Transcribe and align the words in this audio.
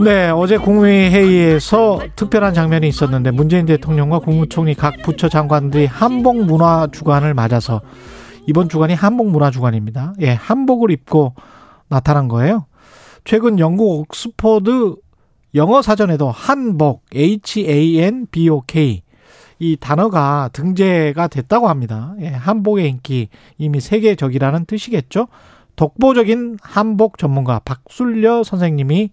네, 0.00 0.30
어제 0.30 0.56
국무회의 0.56 1.10
회의에서 1.10 2.00
특별한 2.14 2.54
장면이 2.54 2.86
있었는데 2.86 3.32
문재인 3.32 3.66
대통령과 3.66 4.20
국무총리 4.20 4.74
각 4.74 4.94
부처 5.02 5.28
장관들이 5.28 5.86
한복 5.86 6.44
문화 6.44 6.86
주간을 6.92 7.34
맞아서 7.34 7.80
이번 8.46 8.68
주간이 8.68 8.94
한복 8.94 9.30
문화 9.30 9.50
주간입니다. 9.50 10.14
예, 10.20 10.30
한복을 10.30 10.92
입고 10.92 11.34
나타난 11.88 12.28
거예요. 12.28 12.66
최근 13.24 13.58
영국 13.58 14.00
옥스퍼드 14.00 14.94
영어 15.56 15.82
사전에도 15.82 16.30
한복 16.30 17.02
H 17.14 17.66
A 17.68 17.98
N 17.98 18.26
B 18.30 18.48
O 18.48 18.62
K 18.64 19.02
이 19.58 19.76
단어가 19.80 20.50
등재가 20.52 21.26
됐다고 21.28 21.68
합니다. 21.68 22.14
예, 22.20 22.28
한복의 22.28 22.88
인기 22.88 23.28
이미 23.58 23.80
세계적이라는 23.80 24.66
뜻이겠죠. 24.66 25.26
독보적인 25.76 26.58
한복 26.62 27.18
전문가 27.18 27.60
박술려 27.60 28.42
선생님이 28.44 29.10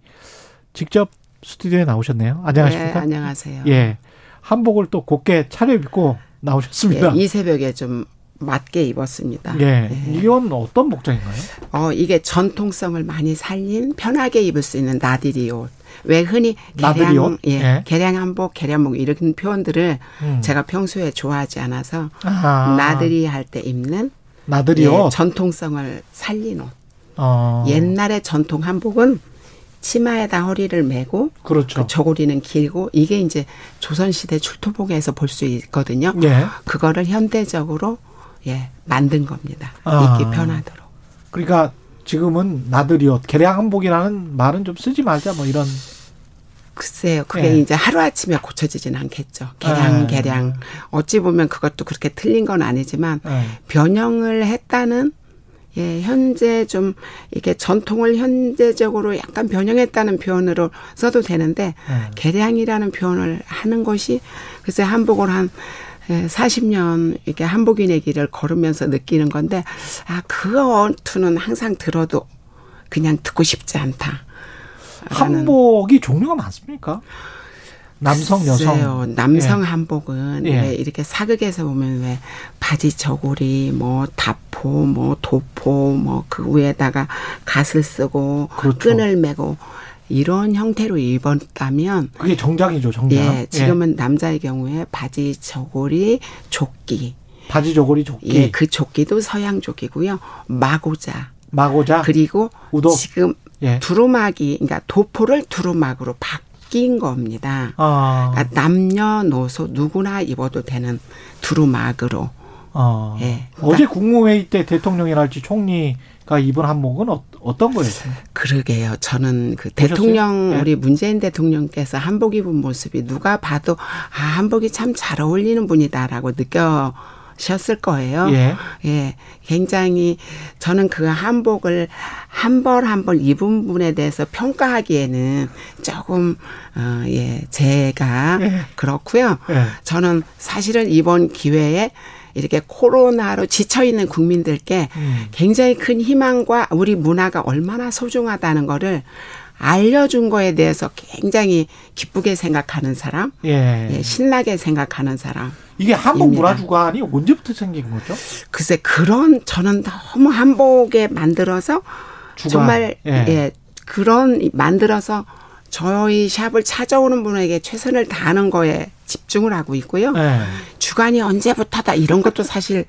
직접 0.72 1.10
스튜디오에 1.42 1.84
나오셨네요. 1.84 2.42
안녕하십니까? 2.44 2.92
네, 2.92 3.00
안녕하세요. 3.00 3.62
예. 3.68 3.98
한복을 4.40 4.86
또 4.90 5.04
곱게 5.04 5.46
차려입고 5.48 6.16
나오셨습니다. 6.40 7.16
예, 7.16 7.20
이 7.22 7.28
새벽에 7.28 7.72
좀 7.72 8.06
맞게 8.38 8.82
입었습니다. 8.84 9.58
예. 9.60 9.90
예. 9.90 10.12
이건 10.12 10.50
어떤 10.52 10.88
복장인가요? 10.88 11.34
어, 11.72 11.92
이게 11.92 12.20
전통성을 12.20 13.02
많이 13.04 13.34
살린 13.34 13.94
편하게 13.96 14.40
입을 14.42 14.62
수 14.62 14.76
있는 14.78 14.98
나들이 15.00 15.50
옷. 15.50 15.70
왜 16.04 16.20
흔히 16.22 16.56
개량, 16.76 17.38
예, 17.46 17.50
예. 17.52 17.82
개량 17.86 18.16
한복, 18.16 18.52
개량복 18.54 18.98
이런 18.98 19.34
표현들을 19.34 19.98
음. 20.22 20.40
제가 20.42 20.62
평소에 20.62 21.10
좋아하지 21.12 21.60
않아서 21.60 22.10
아. 22.24 22.74
나들이 22.76 23.26
할 23.26 23.44
때 23.44 23.60
입는 23.60 24.10
나들이요? 24.46 25.06
예, 25.06 25.08
전통성을 25.10 26.02
살린 26.12 26.60
옷. 26.60 26.68
어. 27.16 27.64
옛날의 27.68 28.22
전통 28.22 28.62
한복은 28.62 29.20
치마에다 29.80 30.42
허리를 30.44 30.82
메고 30.82 31.30
그렇죠. 31.42 31.82
그 31.82 31.86
저고리는 31.86 32.40
길고 32.40 32.88
이게 32.92 33.20
이제 33.20 33.44
조선 33.80 34.12
시대 34.12 34.38
출토복에서 34.38 35.12
볼 35.12 35.28
수 35.28 35.44
있거든요. 35.44 36.12
예. 36.22 36.46
그거를 36.64 37.04
현대적으로 37.06 37.98
예, 38.46 38.70
만든 38.84 39.26
겁니다. 39.26 39.72
아. 39.84 40.16
입기 40.18 40.24
편하도록. 40.34 40.84
그러니까 41.30 41.72
지금은 42.04 42.66
나들이 42.70 43.08
옷, 43.08 43.22
개량 43.26 43.56
한복이라는 43.58 44.36
말은 44.36 44.64
좀 44.64 44.74
쓰지 44.76 45.02
말자 45.02 45.34
뭐 45.34 45.46
이런 45.46 45.66
글쎄요. 46.74 47.24
그게 47.28 47.54
예. 47.54 47.58
이제 47.58 47.74
하루아침에 47.74 48.38
고쳐지진 48.42 48.96
않겠죠. 48.96 49.50
개량, 49.58 50.02
예. 50.02 50.06
개량. 50.06 50.54
어찌 50.90 51.20
보면 51.20 51.48
그것도 51.48 51.84
그렇게 51.84 52.08
틀린 52.08 52.44
건 52.44 52.62
아니지만 52.62 53.20
예. 53.26 53.44
변형을 53.68 54.44
했다는 54.46 55.12
예, 55.76 56.00
현재 56.02 56.66
좀 56.66 56.94
이게 57.32 57.54
전통을 57.54 58.16
현재적으로 58.16 59.16
약간 59.16 59.48
변형했다는 59.48 60.18
표현으로 60.18 60.70
써도 60.94 61.20
되는데 61.20 61.74
예. 61.88 62.10
개량이라는 62.14 62.90
표현을 62.92 63.40
하는 63.44 63.84
것이 63.84 64.20
글쎄 64.62 64.82
한복을 64.82 65.30
한 65.30 65.50
40년 66.08 67.18
이렇게 67.24 67.44
한복인의 67.44 68.00
길을 68.00 68.26
걸으면서 68.30 68.86
느끼는 68.86 69.30
건데 69.30 69.64
아, 70.06 70.22
그 70.26 70.60
어투는 70.60 71.38
항상 71.38 71.76
들어도 71.76 72.26
그냥 72.90 73.18
듣고 73.22 73.42
싶지 73.42 73.78
않다. 73.78 74.24
한복이 75.10 76.00
종류가 76.00 76.34
많습니까? 76.34 77.00
남성, 77.98 78.44
여성. 78.46 79.14
남성 79.14 79.62
예. 79.62 79.64
한복은 79.66 80.46
예. 80.46 80.60
왜 80.62 80.74
이렇게 80.74 81.02
사극에서 81.02 81.64
보면 81.64 82.02
왜 82.02 82.18
바지 82.60 82.90
저고리, 82.94 83.72
뭐 83.72 84.06
다포, 84.14 84.68
뭐 84.86 85.16
도포, 85.22 85.92
뭐 85.94 86.24
그 86.28 86.44
위에다가 86.54 87.08
갓을 87.44 87.82
쓰고 87.82 88.48
그렇죠. 88.56 88.78
끈을 88.78 89.16
매고 89.16 89.56
이런 90.10 90.54
형태로 90.54 90.98
입었다면 90.98 92.10
그게 92.18 92.36
정장이죠, 92.36 92.92
정장. 92.92 93.18
예, 93.18 93.46
지금은 93.48 93.92
예. 93.92 93.94
남자의 93.94 94.38
경우에 94.38 94.84
바지 94.92 95.34
저고리, 95.40 96.20
조끼. 96.50 97.14
바지 97.48 97.72
저고리 97.72 98.04
조끼. 98.04 98.34
예, 98.34 98.50
그 98.50 98.66
조끼도 98.66 99.20
서양 99.20 99.60
조끼고요. 99.62 100.18
마고자. 100.46 101.30
마고자. 101.50 102.02
그리고 102.02 102.50
우도. 102.72 102.90
지금 102.90 103.34
예. 103.64 103.80
두루마기, 103.80 104.58
그러니까 104.60 104.80
도포를 104.86 105.44
두루마기로 105.48 106.14
바뀐 106.20 106.98
겁니다. 106.98 107.72
아. 107.76 108.30
그러니까 108.32 108.60
남녀노소 108.62 109.68
누구나 109.70 110.20
입어도 110.20 110.62
되는 110.62 111.00
두루마기로. 111.40 112.30
아. 112.72 113.16
예. 113.20 113.48
그러니까 113.54 113.74
어제 113.74 113.86
국무회의 113.86 114.48
때 114.48 114.64
대통령이랄지 114.64 115.42
총리 115.42 115.96
가 116.26 116.38
입은 116.38 116.64
한복은 116.64 117.10
어, 117.10 117.56
떤 117.58 117.74
거였어요? 117.74 118.10
그러게요. 118.32 118.96
저는 118.98 119.56
그 119.56 119.68
보셨어요? 119.68 119.88
대통령 119.94 120.54
예. 120.54 120.60
우리 120.60 120.74
문재인 120.74 121.20
대통령께서 121.20 121.98
한복 121.98 122.34
입은 122.34 122.54
모습이 122.54 123.06
누가 123.06 123.36
봐도 123.36 123.76
아 123.78 124.22
한복이 124.22 124.70
참 124.70 124.94
잘 124.94 125.20
어울리는 125.20 125.66
분이다라고 125.66 126.32
느껴. 126.32 126.94
셨을 127.36 127.76
거예요. 127.76 128.28
예. 128.30 128.54
예. 128.84 129.16
굉장히 129.44 130.16
저는 130.58 130.88
그 130.88 131.04
한복을 131.04 131.88
한 132.28 132.62
벌 132.62 132.84
한 132.84 133.04
벌 133.04 133.20
입은 133.20 133.66
분에 133.66 133.92
대해서 133.92 134.26
평가하기에는 134.30 135.48
조금 135.82 136.36
어 136.76 137.02
예, 137.06 137.42
제가 137.50 138.38
예. 138.40 138.60
그렇고요. 138.74 139.38
예. 139.50 139.64
저는 139.84 140.22
사실은 140.38 140.90
이번 140.90 141.28
기회에 141.28 141.90
이렇게 142.34 142.60
코로나로 142.66 143.46
지쳐 143.46 143.84
있는 143.84 144.08
국민들께 144.08 144.88
음. 144.96 145.26
굉장히 145.30 145.76
큰 145.76 146.00
희망과 146.00 146.68
우리 146.72 146.96
문화가 146.96 147.40
얼마나 147.42 147.90
소중하다는 147.92 148.66
거를 148.66 149.02
알려준 149.58 150.30
거에 150.30 150.54
대해서 150.54 150.90
굉장히 150.94 151.66
기쁘게 151.94 152.34
생각하는 152.34 152.94
사람, 152.94 153.32
예. 153.44 153.88
예 153.90 154.02
신나게 154.02 154.56
생각하는 154.56 155.16
사람. 155.16 155.52
이게 155.78 155.92
한복 155.92 156.34
문화주간이 156.34 157.02
언제부터 157.02 157.52
생긴 157.52 157.90
거죠? 157.90 158.14
글쎄 158.50 158.76
그런 158.76 159.40
저는 159.44 159.82
너무 159.82 160.30
한복에 160.30 161.08
만들어서 161.08 161.82
주간. 162.36 162.50
정말 162.50 162.96
예. 163.06 163.10
예 163.28 163.50
그런 163.86 164.50
만들어서 164.52 165.24
저희 165.70 166.28
샵을 166.28 166.62
찾아오는 166.62 167.22
분에게 167.24 167.58
최선을 167.58 168.06
다하는 168.06 168.50
거에 168.50 168.90
집중을 169.06 169.52
하고 169.52 169.74
있고요. 169.74 170.12
예. 170.16 170.40
주간이 170.78 171.20
언제부터다 171.20 171.94
이런 171.94 172.22
것도 172.22 172.42
사실 172.42 172.84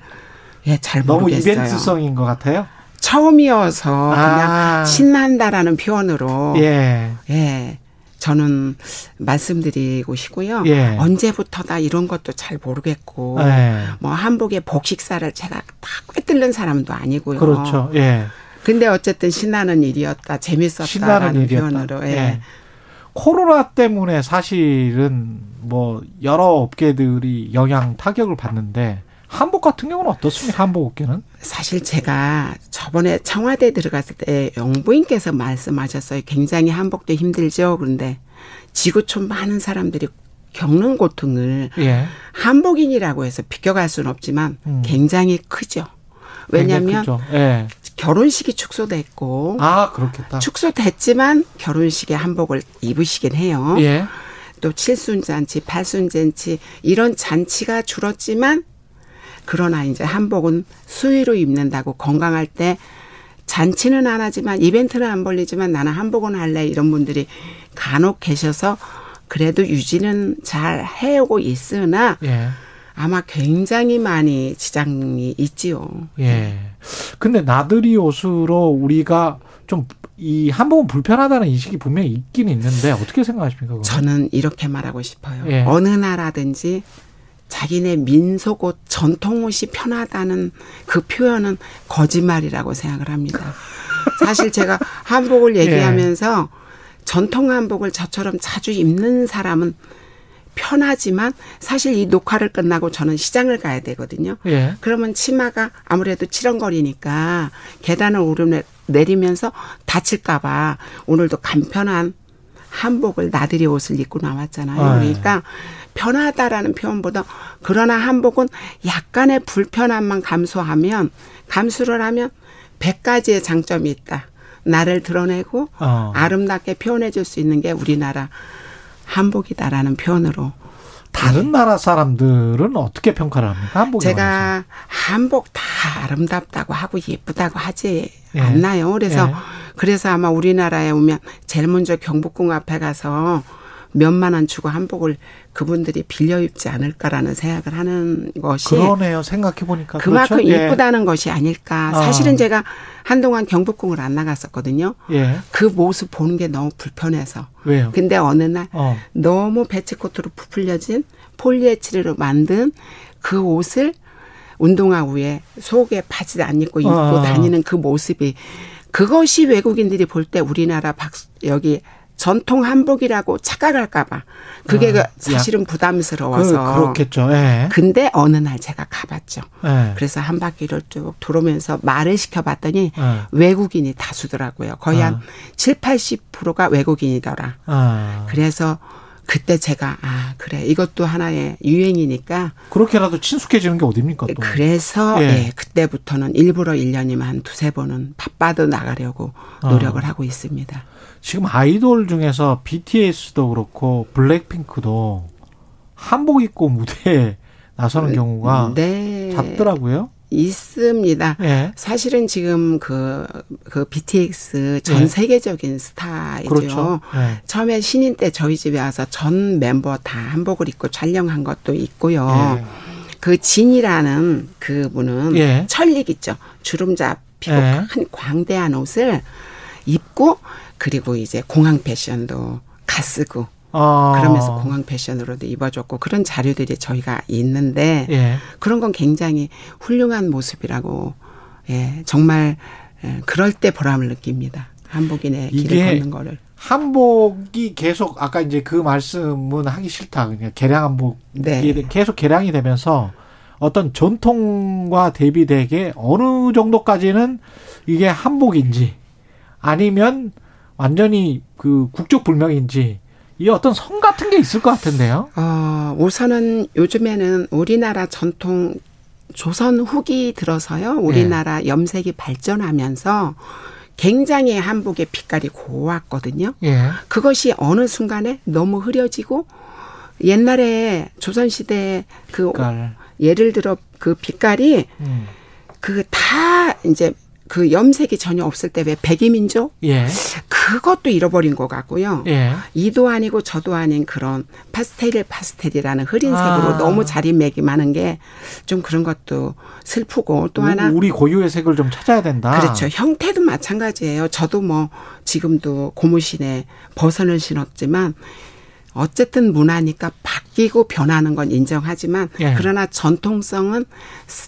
예, 0.66 0.78
잘 0.80 1.02
모르겠어요. 1.02 1.54
너무 1.54 1.66
이벤트성인 1.66 2.14
것 2.14 2.24
같아요. 2.24 2.66
처음이어서 3.06 4.12
아. 4.12 4.14
그냥 4.14 4.84
신난다라는 4.84 5.76
표현으로 5.76 6.54
예. 6.58 7.12
예. 7.30 7.78
저는 8.18 8.76
말씀드리고 9.18 10.16
싶고요. 10.16 10.64
예. 10.66 10.96
언제부터다 10.98 11.78
이런 11.78 12.08
것도 12.08 12.32
잘 12.32 12.58
모르겠고 12.60 13.38
예. 13.42 13.84
뭐 14.00 14.10
한복의 14.10 14.62
복식사를 14.62 15.30
제가 15.32 15.62
다 15.80 15.88
꿰뚫는 16.12 16.50
사람도 16.50 16.92
아니고요. 16.92 17.38
그렇죠. 17.38 17.92
예. 17.94 18.26
근데 18.64 18.88
어쨌든 18.88 19.30
신나는 19.30 19.84
일이었다. 19.84 20.38
재밌었다라는 20.38 21.46
표현으로. 21.46 22.04
예. 22.08 22.10
예. 22.10 22.40
코로나 23.12 23.68
때문에 23.68 24.22
사실은 24.22 25.38
뭐 25.60 26.02
여러 26.24 26.46
업계들이 26.46 27.50
영향 27.54 27.96
타격을 27.96 28.34
받는데 28.34 29.02
한복 29.28 29.62
같은 29.62 29.88
경우는 29.88 30.10
어떻습니까? 30.10 30.62
한복 30.62 30.86
업계는? 30.86 31.22
사실 31.40 31.82
제가 31.82 32.54
저번에 32.70 33.18
청와대 33.18 33.72
들어갔을 33.72 34.16
때 34.16 34.50
영부인께서 34.56 35.32
말씀하셨어요. 35.32 36.22
굉장히 36.26 36.70
한복도 36.70 37.14
힘들죠. 37.14 37.76
그런데 37.78 38.18
지구촌 38.72 39.28
많은 39.28 39.58
사람들이 39.58 40.08
겪는 40.52 40.96
고통을 40.96 41.70
예. 41.78 42.06
한복인이라고 42.32 43.24
해서 43.24 43.42
비껴갈 43.48 43.88
수는 43.88 44.10
없지만 44.10 44.58
음. 44.66 44.82
굉장히 44.84 45.38
크죠. 45.38 45.86
왜냐하면 46.48 47.04
예. 47.32 47.66
결혼식이 47.96 48.54
축소됐고 48.54 49.56
아 49.60 49.92
그렇겠다. 49.92 50.38
축소됐지만 50.38 51.44
결혼식에 51.58 52.14
한복을 52.14 52.62
입으시긴 52.80 53.34
해요. 53.34 53.76
예. 53.80 54.04
또 54.60 54.72
칠순잔치, 54.72 55.60
팔순잔치 55.60 56.58
이런 56.82 57.16
잔치가 57.16 57.82
줄었지만 57.82 58.64
그러나 59.46 59.84
이제 59.84 60.04
한복은 60.04 60.64
수의로 60.86 61.34
입는다고 61.34 61.94
건강할 61.94 62.46
때 62.46 62.76
잔치는 63.46 64.06
안 64.06 64.20
하지만 64.20 64.60
이벤트는 64.60 65.08
안 65.08 65.24
벌리지만 65.24 65.72
나는 65.72 65.92
한복은 65.92 66.34
할래 66.34 66.66
이런 66.66 66.90
분들이 66.90 67.26
간혹 67.74 68.18
계셔서 68.20 68.76
그래도 69.28 69.66
유지는 69.66 70.36
잘 70.42 70.84
해오고 70.84 71.38
있으나 71.38 72.18
예. 72.24 72.48
아마 72.94 73.20
굉장히 73.20 73.98
많이 73.98 74.54
지장이 74.56 75.34
있지요. 75.38 75.88
예. 76.18 76.58
근데 77.18 77.40
나들이 77.42 77.96
옷으로 77.96 78.68
우리가 78.68 79.38
좀 79.66 79.86
이 80.18 80.48
한복은 80.48 80.86
불편하다는 80.86 81.48
인식이 81.48 81.76
분명히 81.76 82.08
있긴 82.08 82.48
있는데 82.48 82.90
어떻게 82.92 83.22
생각하십니까? 83.22 83.66
그건? 83.66 83.82
저는 83.82 84.30
이렇게 84.32 84.66
말하고 84.66 85.02
싶어요. 85.02 85.44
예. 85.48 85.62
어느 85.66 85.88
나라든지 85.88 86.82
자기네 87.48 87.96
민속 87.96 88.64
옷 88.64 88.78
전통 88.88 89.44
옷이 89.44 89.70
편하다는 89.72 90.52
그 90.86 91.00
표현은 91.02 91.56
거짓말이라고 91.88 92.74
생각을 92.74 93.08
합니다. 93.08 93.54
사실 94.24 94.52
제가 94.52 94.78
한복을 95.04 95.56
예. 95.56 95.60
얘기하면서 95.60 96.48
예. 96.52 96.56
전통 97.04 97.50
한복을 97.50 97.92
저처럼 97.92 98.38
자주 98.40 98.72
입는 98.72 99.26
사람은 99.26 99.74
편하지만 100.56 101.32
사실 101.60 101.94
이 101.94 102.06
녹화를 102.06 102.48
끝나고 102.48 102.90
저는 102.90 103.16
시장을 103.16 103.58
가야 103.58 103.80
되거든요. 103.80 104.36
예. 104.46 104.74
그러면 104.80 105.14
치마가 105.14 105.70
아무래도 105.84 106.26
치렁거리니까 106.26 107.50
계단을 107.82 108.20
오르내 108.20 108.62
내리면서 108.86 109.52
다칠까봐 109.84 110.78
오늘도 111.06 111.38
간편한 111.38 112.14
한복을 112.76 113.30
나들이 113.30 113.64
옷을 113.66 113.98
입고 114.00 114.18
나왔잖아요. 114.20 114.80
아, 114.80 114.98
그러니까 114.98 115.42
편하다라는 115.94 116.74
표현보다 116.74 117.24
그러나 117.62 117.94
한복은 117.94 118.48
약간의 118.84 119.40
불편함만 119.46 120.20
감수하면 120.20 121.10
감수를 121.48 122.02
하면 122.02 122.30
100가지의 122.78 123.42
장점이 123.42 123.88
있다. 123.90 124.26
나를 124.64 125.02
드러내고 125.02 125.68
어. 125.78 126.12
아름답게 126.14 126.74
표현해 126.74 127.10
줄 127.10 127.24
수 127.24 127.40
있는 127.40 127.60
게 127.62 127.70
우리나라 127.70 128.28
한복이다라는 129.06 129.96
표현으로 129.96 130.52
다른 131.16 131.50
나라 131.50 131.78
사람들은 131.78 132.76
어떻게 132.76 133.14
평가를 133.14 133.48
합니까? 133.48 133.80
한복 133.80 134.02
제가 134.02 134.22
관해서. 134.22 134.64
한복 134.86 135.52
다 135.52 135.62
아름답다고 136.04 136.74
하고 136.74 136.98
예쁘다고 137.08 137.58
하지 137.58 138.12
예. 138.34 138.40
않나요? 138.40 138.92
그래서 138.92 139.28
예. 139.28 139.34
그래서 139.76 140.10
아마 140.10 140.28
우리나라에 140.28 140.90
오면 140.90 141.18
제일 141.46 141.68
먼저 141.68 141.96
경복궁 141.96 142.52
앞에 142.52 142.78
가서 142.78 143.42
몇만 143.96 144.34
원 144.34 144.46
주고 144.46 144.68
한복을 144.68 145.16
그분들이 145.52 146.02
빌려 146.06 146.40
입지 146.40 146.68
않을까라는 146.68 147.34
생각을 147.34 147.78
하는 147.78 148.30
것이 148.40 148.70
그러네요. 148.70 149.22
생각해 149.22 149.60
보니까 149.60 149.98
그만큼 149.98 150.36
그렇죠? 150.38 150.52
이쁘다는 150.66 151.00
예. 151.00 151.04
것이 151.04 151.30
아닐까. 151.30 151.92
사실은 151.92 152.34
아. 152.34 152.36
제가 152.36 152.64
한동안 153.02 153.46
경복궁을 153.46 154.00
안 154.00 154.14
나갔었거든요. 154.14 154.94
예. 155.12 155.38
그 155.50 155.64
모습 155.64 156.10
보는 156.10 156.36
게 156.36 156.46
너무 156.48 156.70
불편해서. 156.76 157.46
왜요? 157.64 157.90
근데 157.94 158.16
어느 158.16 158.42
날 158.42 158.68
어. 158.72 158.96
너무 159.12 159.64
배치코트로 159.64 160.30
부풀려진 160.36 161.04
폴리에치르로 161.38 162.16
만든 162.16 162.72
그 163.20 163.40
옷을 163.40 163.94
운동화 164.58 165.04
위에 165.04 165.42
속에 165.58 166.02
바지 166.08 166.42
안 166.42 166.60
입고 166.60 166.80
입고 166.80 166.90
어. 166.92 167.22
다니는 167.22 167.62
그 167.62 167.76
모습이 167.76 168.34
그것이 168.90 169.46
외국인들이 169.46 170.06
볼 170.06 170.24
때 170.24 170.40
우리나라 170.40 170.92
박 170.92 171.12
여기 171.44 171.80
전통 172.16 172.64
한복이라고 172.64 173.38
착각할까봐 173.38 174.22
그게 174.66 174.98
아, 174.98 175.06
사실은 175.18 175.64
부담스러워서 175.64 176.74
그, 176.74 176.80
렇겠죠 176.80 177.30
예. 177.32 177.68
근데 177.70 178.10
어느 178.12 178.36
날 178.36 178.58
제가 178.58 178.86
가봤죠. 178.88 179.42
예. 179.64 179.92
그래서 179.94 180.20
한 180.20 180.40
바퀴를 180.40 180.82
쭉 180.88 181.14
돌으면서 181.20 181.78
말을 181.82 182.16
시켜봤더니 182.16 182.92
예. 182.96 183.20
외국인이 183.30 183.94
다수더라고요. 183.96 184.76
거의 184.76 185.02
아. 185.02 185.06
한 185.06 185.20
7, 185.56 185.74
80%가 185.76 186.68
외국인이더라. 186.68 187.54
아. 187.66 188.26
그래서 188.28 188.78
그때 189.26 189.56
제가 189.58 189.98
아 190.00 190.34
그래 190.38 190.64
이것도 190.64 191.04
하나의 191.04 191.56
유행이니까 191.64 192.52
그렇게라도 192.70 193.20
친숙해지는 193.20 193.78
게 193.78 193.84
어딥니까? 193.84 194.26
또. 194.26 194.34
그래서 194.40 195.22
예. 195.22 195.28
예 195.28 195.52
그때부터는 195.54 196.34
일부러 196.34 196.72
1년이면 196.72 197.20
한 197.20 197.42
두세 197.42 197.70
번은 197.70 198.14
바빠도 198.16 198.66
나가려고 198.66 199.32
노력을 199.62 200.02
아. 200.04 200.08
하고 200.08 200.24
있습니다. 200.24 200.84
지금 201.20 201.46
아이돌 201.46 202.06
중에서 202.06 202.60
BTS도 202.62 203.48
그렇고 203.48 204.06
블랙핑크도 204.14 205.28
한복 205.94 206.42
입고 206.42 206.68
무대에 206.68 207.36
나서는 207.74 208.14
경우가 208.14 208.72
네. 208.74 209.32
잦더라고요. 209.34 210.10
있습니다. 210.30 211.36
예. 211.40 211.72
사실은 211.76 212.26
지금 212.26 212.78
그, 212.78 213.26
그 213.64 213.84
BTX 213.84 214.80
전 214.82 215.02
예. 215.02 215.06
세계적인 215.06 215.78
스타이죠. 215.78 216.48
그렇죠. 216.48 217.00
예. 217.14 217.40
처음에 217.46 217.80
신인 217.80 218.16
때 218.16 218.30
저희 218.30 218.56
집에 218.56 218.78
와서 218.78 219.06
전 219.08 219.58
멤버 219.58 219.96
다 219.98 220.18
한복을 220.18 220.68
입고 220.68 220.88
촬영한 220.88 221.44
것도 221.44 221.74
있고요. 221.74 222.58
예. 222.58 222.64
그 223.20 223.38
진이라는 223.38 224.48
그 224.58 224.88
분은 224.92 225.36
예. 225.36 225.64
천릭 225.68 226.10
있죠. 226.10 226.36
주름 226.62 226.96
잡히고 226.96 227.56
예. 227.56 227.82
큰 227.88 228.06
광대한 228.10 228.74
옷을 228.74 229.22
입고 229.86 230.38
그리고 230.78 231.16
이제 231.16 231.42
공항 231.46 231.82
패션도 231.82 232.60
가 232.86 233.02
쓰고 233.02 233.46
어. 233.78 234.14
그러면서 234.16 234.54
공항 234.54 234.84
패션으로도 234.84 235.44
입어줬고 235.44 235.98
그런 235.98 236.24
자료들이 236.24 236.78
저희가 236.78 237.20
있는데 237.28 238.06
예. 238.08 238.36
그런 238.58 238.80
건 238.80 238.90
굉장히 238.90 239.50
훌륭한 239.80 240.30
모습이라고 240.30 241.12
예 241.68 242.02
정말 242.06 242.56
예, 243.04 243.20
그럴 243.26 243.52
때 243.52 243.70
보람을 243.70 244.08
느낍니다. 244.08 244.68
한복인의 244.88 245.50
길을 245.50 245.86
걷는 245.86 246.10
거를. 246.10 246.38
한복이 246.54 247.74
계속 247.74 248.22
아까 248.22 248.40
이제 248.40 248.62
그 248.62 248.76
말씀은 248.76 249.66
하기 249.66 249.90
싫다. 249.90 250.28
그냥 250.28 250.52
개량 250.54 250.82
한복이 250.84 251.18
네. 251.32 251.84
계속 251.90 252.16
개량이 252.16 252.52
되면서 252.52 253.12
어떤 253.58 253.92
전통과 253.92 255.12
대비되게 255.12 255.92
어느 255.96 256.52
정도까지는 256.54 257.40
이게 257.86 258.08
한복인지 258.08 258.94
아니면 259.60 260.32
완전히 260.78 261.42
그 261.56 261.88
국적 261.92 262.24
불명인지 262.24 263.00
이 263.38 263.48
어떤 263.48 263.74
성 263.74 264.00
같은 264.00 264.30
게 264.30 264.38
있을 264.38 264.60
것 264.60 264.70
같은데요. 264.70 265.28
어, 265.36 265.96
우선은 265.98 266.68
요즘에는 266.76 267.48
우리나라 267.50 268.06
전통 268.06 268.74
조선 269.34 269.80
후기 269.80 270.32
들어서요. 270.34 270.92
우리나라 270.92 271.62
예. 271.62 271.68
염색이 271.68 272.12
발전하면서 272.12 273.34
굉장히 273.96 274.58
한복의 274.58 275.06
빛깔이 275.10 275.48
고왔거든요. 275.48 276.54
예. 276.64 276.90
그것이 277.08 277.52
어느 277.56 277.86
순간에 277.86 278.40
너무 278.44 278.78
흐려지고 278.78 279.46
옛날에 280.22 281.10
조선 281.18 281.48
시대 281.48 282.04
그 282.30 282.52
빛깔. 282.52 282.96
예를 283.20 283.52
들어 283.52 283.76
그 283.98 284.14
빛깔이 284.14 284.86
음. 285.00 285.26
그다 285.80 286.78
이제 286.84 287.12
그 287.48 287.70
염색이 287.70 288.18
전혀 288.18 288.44
없을 288.44 288.68
때 288.70 288.82
왜 288.82 288.96
백이민족? 289.00 289.74
예. 289.84 290.06
그것도 290.48 291.10
잃어버린 291.10 291.54
것 291.54 291.68
같고요. 291.68 292.24
예. 292.26 292.52
이도 292.74 293.08
아니고 293.08 293.42
저도 293.42 293.74
아닌 293.74 294.04
그런 294.04 294.46
파스텔 294.72 295.24
파스텔이라는 295.28 296.04
흐린 296.06 296.34
아. 296.34 296.56
색으로 296.56 296.78
너무 296.78 297.04
자리매김하는 297.04 297.92
게 297.92 298.18
좀 298.66 298.82
그런 298.82 299.04
것도 299.04 299.54
슬프고 299.84 300.48
또 300.52 300.62
하나 300.62 300.90
우리 300.90 301.10
고유의 301.10 301.50
색을 301.50 301.76
좀 301.76 301.90
찾아야 301.90 302.20
된다. 302.22 302.58
그렇죠. 302.58 302.88
형태도 302.90 303.40
마찬가지예요. 303.42 304.28
저도 304.28 304.60
뭐 304.60 304.88
지금도 305.24 305.92
고무신에 305.94 306.66
버선을 306.96 307.38
신었지만 307.38 308.14
어쨌든 308.92 309.52
문화니까 309.52 310.10
바뀌고 310.22 310.88
변하는 310.88 311.34
건 311.34 311.50
인정하지만 311.50 312.28
예. 312.40 312.54
그러나 312.56 312.86
전통성은 312.86 313.84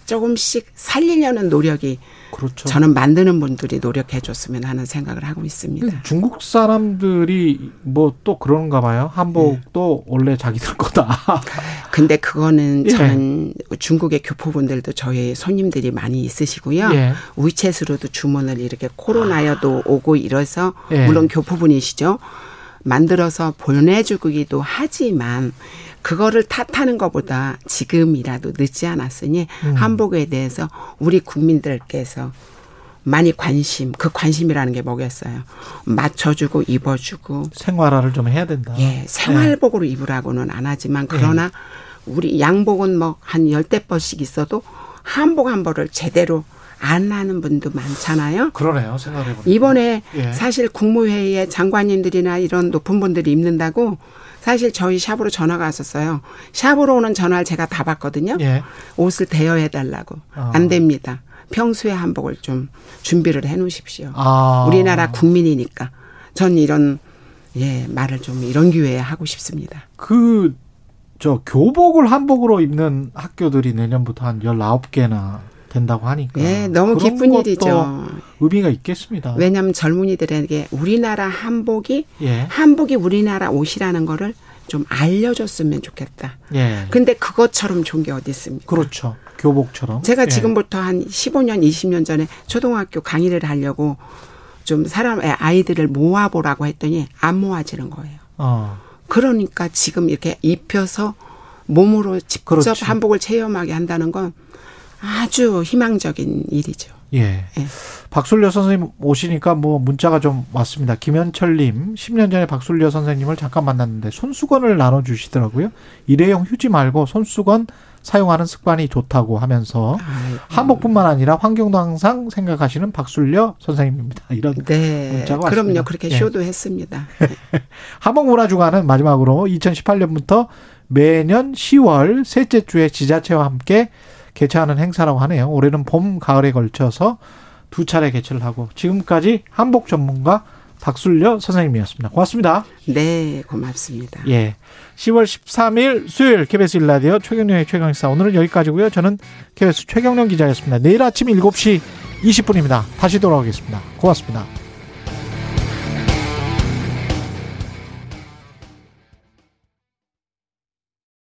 조금씩 0.07 0.67
살리려는 0.75 1.49
노력이 1.49 1.99
그렇죠. 2.31 2.69
저는 2.69 2.95
만드는 2.95 3.41
분들이 3.41 3.81
노력해 3.81 4.21
줬으면 4.21 4.65
하는 4.65 4.85
생각을 4.85 5.25
하고 5.25 5.45
있습니다. 5.45 6.03
중국 6.03 6.43
사람들이 6.43 7.73
뭐 7.83 8.19
또 8.25 8.39
그런가 8.39 8.81
봐요. 8.83 9.11
한복도 9.15 10.05
예. 10.07 10.11
원래 10.11 10.37
자기들 10.37 10.77
거다. 10.77 11.19
근데 11.91 12.17
그거는 12.17 12.85
예. 12.87 12.91
저는 12.91 13.55
중국의 13.79 14.21
교포분들도 14.23 14.93
저희 14.93 15.35
손님들이 15.35 15.91
많이 15.91 16.23
있으시고요. 16.23 16.91
예. 16.93 17.15
위챗으로도 17.37 18.13
주문을 18.13 18.59
이렇게 18.61 18.89
코로나여도 18.97 19.85
오고 19.87 20.17
이래서 20.17 20.75
예. 20.91 21.07
물론 21.07 21.29
교포분이시죠. 21.29 22.19
만들어서 22.85 23.55
보내주기도 23.57 24.61
하지만 24.61 25.53
그거를 26.03 26.45
탓하는 26.45 26.99
것보다 26.99 27.59
지금이라도 27.67 28.53
늦지 28.59 28.87
않았으니 28.87 29.47
음. 29.65 29.75
한복에 29.75 30.27
대해서 30.27 30.69
우리 30.99 31.21
국민들께서 31.21 32.33
많이 33.03 33.35
관심, 33.35 33.93
그 33.93 34.11
관심이라는 34.13 34.73
게 34.73 34.83
뭐겠어요? 34.83 35.41
맞춰주고 35.85 36.63
입어주고 36.67 37.45
생활화를 37.55 38.13
좀 38.13 38.29
해야 38.29 38.45
된다. 38.47 38.75
예, 38.79 39.05
생활복으로 39.07 39.85
네. 39.85 39.91
입으라고는 39.91 40.51
안 40.51 40.67
하지만 40.67 41.07
그러나 41.09 41.47
네. 41.47 41.53
우리 42.07 42.41
양복은 42.41 42.99
뭐 42.99 43.17
한 43.21 43.51
열대 43.51 43.85
벌씩 43.87 44.21
있어도 44.21 44.63
한복 45.03 45.49
한 45.49 45.63
벌을 45.63 45.89
제대로 45.89 46.45
안 46.81 47.11
하는 47.11 47.41
분도 47.41 47.71
많잖아요. 47.73 48.51
그러네요. 48.51 48.97
생각해보니까. 48.99 49.43
이번에 49.47 50.03
예. 50.15 50.33
사실 50.33 50.69
국무회의에 50.69 51.49
장관님들이나 51.49 52.39
이런 52.39 52.71
높은 52.71 53.01
분들이 53.01 53.33
입는다고 53.33 53.99
사실 54.49 54.73
저희 54.73 54.99
샵으로 54.99 55.29
전화가 55.29 55.65
왔었어요. 55.65 56.23
샵으로 56.53 56.97
오는 56.97 57.13
전화를 57.13 57.45
제가 57.45 57.67
다 57.67 57.85
받거든요. 57.85 58.39
예. 58.41 58.63
옷을 58.97 59.27
대여해 59.27 59.69
달라고. 59.69 60.17
아. 60.35 60.53
안 60.55 60.69
됩니다. 60.69 61.21
평소에 61.53 61.93
한복을 61.93 62.37
좀 62.41 62.71
준비를 63.03 63.45
해 63.45 63.57
놓으십시오. 63.57 64.11
아. 64.15 64.65
우리나라 64.67 65.11
국민이니까. 65.11 65.91
전 66.33 66.57
이런 66.57 66.99
예, 67.57 67.87
말을 67.89 68.21
좀 68.23 68.43
이런 68.43 68.71
기회에 68.71 68.99
하고 68.99 69.27
싶습니다. 69.27 69.83
그 69.97 70.55
저 71.19 71.43
교복을 71.45 72.11
한복으로 72.11 72.61
입는 72.61 73.11
학교들이 73.13 73.75
내년부터 73.75 74.25
한 74.25 74.41
19개나 74.41 75.41
된다고 75.69 76.07
하니까. 76.09 76.41
예, 76.41 76.69
너무 76.69 76.97
기쁜 76.97 77.35
일이죠. 77.35 78.07
의미가 78.41 78.69
있겠습니다. 78.71 79.35
왜냐하면 79.37 79.73
젊은이들에게 79.73 80.69
우리나라 80.71 81.29
한복이 81.29 82.07
예. 82.23 82.47
한복이 82.49 82.95
우리나라 82.95 83.51
옷이라는 83.51 84.07
거를 84.07 84.35
좀 84.67 84.85
알려줬으면 84.89 85.83
좋겠다. 85.83 86.39
예. 86.55 86.87
근데 86.91 87.15
그것처럼 87.15 87.85
좋은 87.85 88.03
게 88.03 88.13
어디 88.13 88.31
있습니까? 88.31 88.67
그렇죠. 88.67 89.17
교복처럼. 89.39 90.03
제가 90.03 90.25
예. 90.25 90.27
지금부터 90.29 90.79
한 90.79 91.05
15년, 91.05 91.63
20년 91.63 92.05
전에 92.05 92.27
초등학교 92.47 93.01
강의를 93.01 93.45
하려고 93.45 93.97
좀 94.65 94.85
사람 94.85 95.21
아이들을 95.23 95.89
모아보라고 95.89 96.67
했더니 96.67 97.07
안 97.21 97.39
모아지는 97.41 97.89
거예요. 97.91 98.19
어. 98.37 98.79
그러니까 99.09 99.69
지금 99.69 100.11
이렇게 100.11 100.37
입혀서 100.43 101.15
몸으로 101.67 102.21
직접 102.21 102.45
그렇지. 102.45 102.85
한복을 102.85 103.19
체험하게 103.19 103.73
한다는 103.73 104.13
건 104.13 104.33
아주 105.01 105.63
희망적인 105.63 106.45
일이죠. 106.51 106.93
예. 107.15 107.45
예. 107.59 107.67
박술려 108.11 108.51
선생님 108.51 108.89
오시니까 109.01 109.55
뭐 109.55 109.79
문자가 109.79 110.21
좀 110.21 110.45
왔습니다. 110.53 110.95
김현철님, 110.95 111.95
10년 111.95 112.31
전에 112.31 112.47
박술려 112.47 112.91
선생님을 112.91 113.37
잠깐 113.37 113.65
만났는데 113.65 114.11
손수건을 114.11 114.77
나눠주시더라고요. 114.77 115.71
일회용 116.07 116.43
휴지 116.43 116.69
말고 116.69 117.07
손수건 117.07 117.67
사용하는 118.03 118.47
습관이 118.47 118.89
좋다고 118.89 119.39
하면서 119.39 119.99
아이고. 120.01 120.39
한복뿐만 120.49 121.05
아니라 121.07 121.37
환경도 121.37 121.77
항상 121.77 122.31
생각하시는 122.31 122.93
박술려 122.93 123.57
선생님입니다. 123.59 124.25
이런 124.33 124.55
네. 124.55 125.13
문자가 125.13 125.45
왔습니다. 125.45 125.51
그럼요. 125.51 125.85
그렇게 125.85 126.11
예. 126.11 126.19
쇼도 126.19 126.43
했습니다. 126.43 127.07
한복 128.01 128.27
문화 128.27 128.49
주간은 128.49 128.87
마지막으로 128.87 129.47
2018년부터 129.47 130.47
매년 130.87 131.53
10월 131.53 132.25
셋째 132.25 132.63
주에 132.63 132.89
지자체와 132.89 133.45
함께 133.45 133.91
개최하는 134.39 134.79
행사라고 134.79 135.19
하네요. 135.21 135.51
올해는 135.51 135.83
봄, 135.83 136.21
가을에 136.21 136.53
걸쳐서 136.53 137.19
두 137.71 137.85
차례 137.85 138.13
개최를 138.13 138.45
하고 138.45 138.69
지금까지 138.75 139.43
한복 139.51 139.89
전문가 139.89 140.45
박술려 140.81 141.41
선생님이었습니다. 141.41 142.11
고맙습니다. 142.11 142.65
네, 142.87 143.43
고맙습니다. 143.49 144.21
예. 144.29 144.55
10월 144.97 145.25
13일 145.25 146.09
수요일 146.09 146.47
KBS 146.47 146.77
일라디오 146.77 147.19
최경련의 147.19 147.67
최강시사 147.67 148.09
오늘은 148.11 148.35
여기까지고요. 148.35 148.91
저는 148.91 149.19
KBS 149.57 149.87
최경련 149.87 150.29
기자였습니다. 150.29 150.79
내일 150.79 151.03
아침 151.03 151.27
7시 151.27 151.81
20분입니다. 152.23 152.83
다시 152.97 153.19
돌아오겠습니다. 153.19 153.81
고맙습니다. 153.99 154.58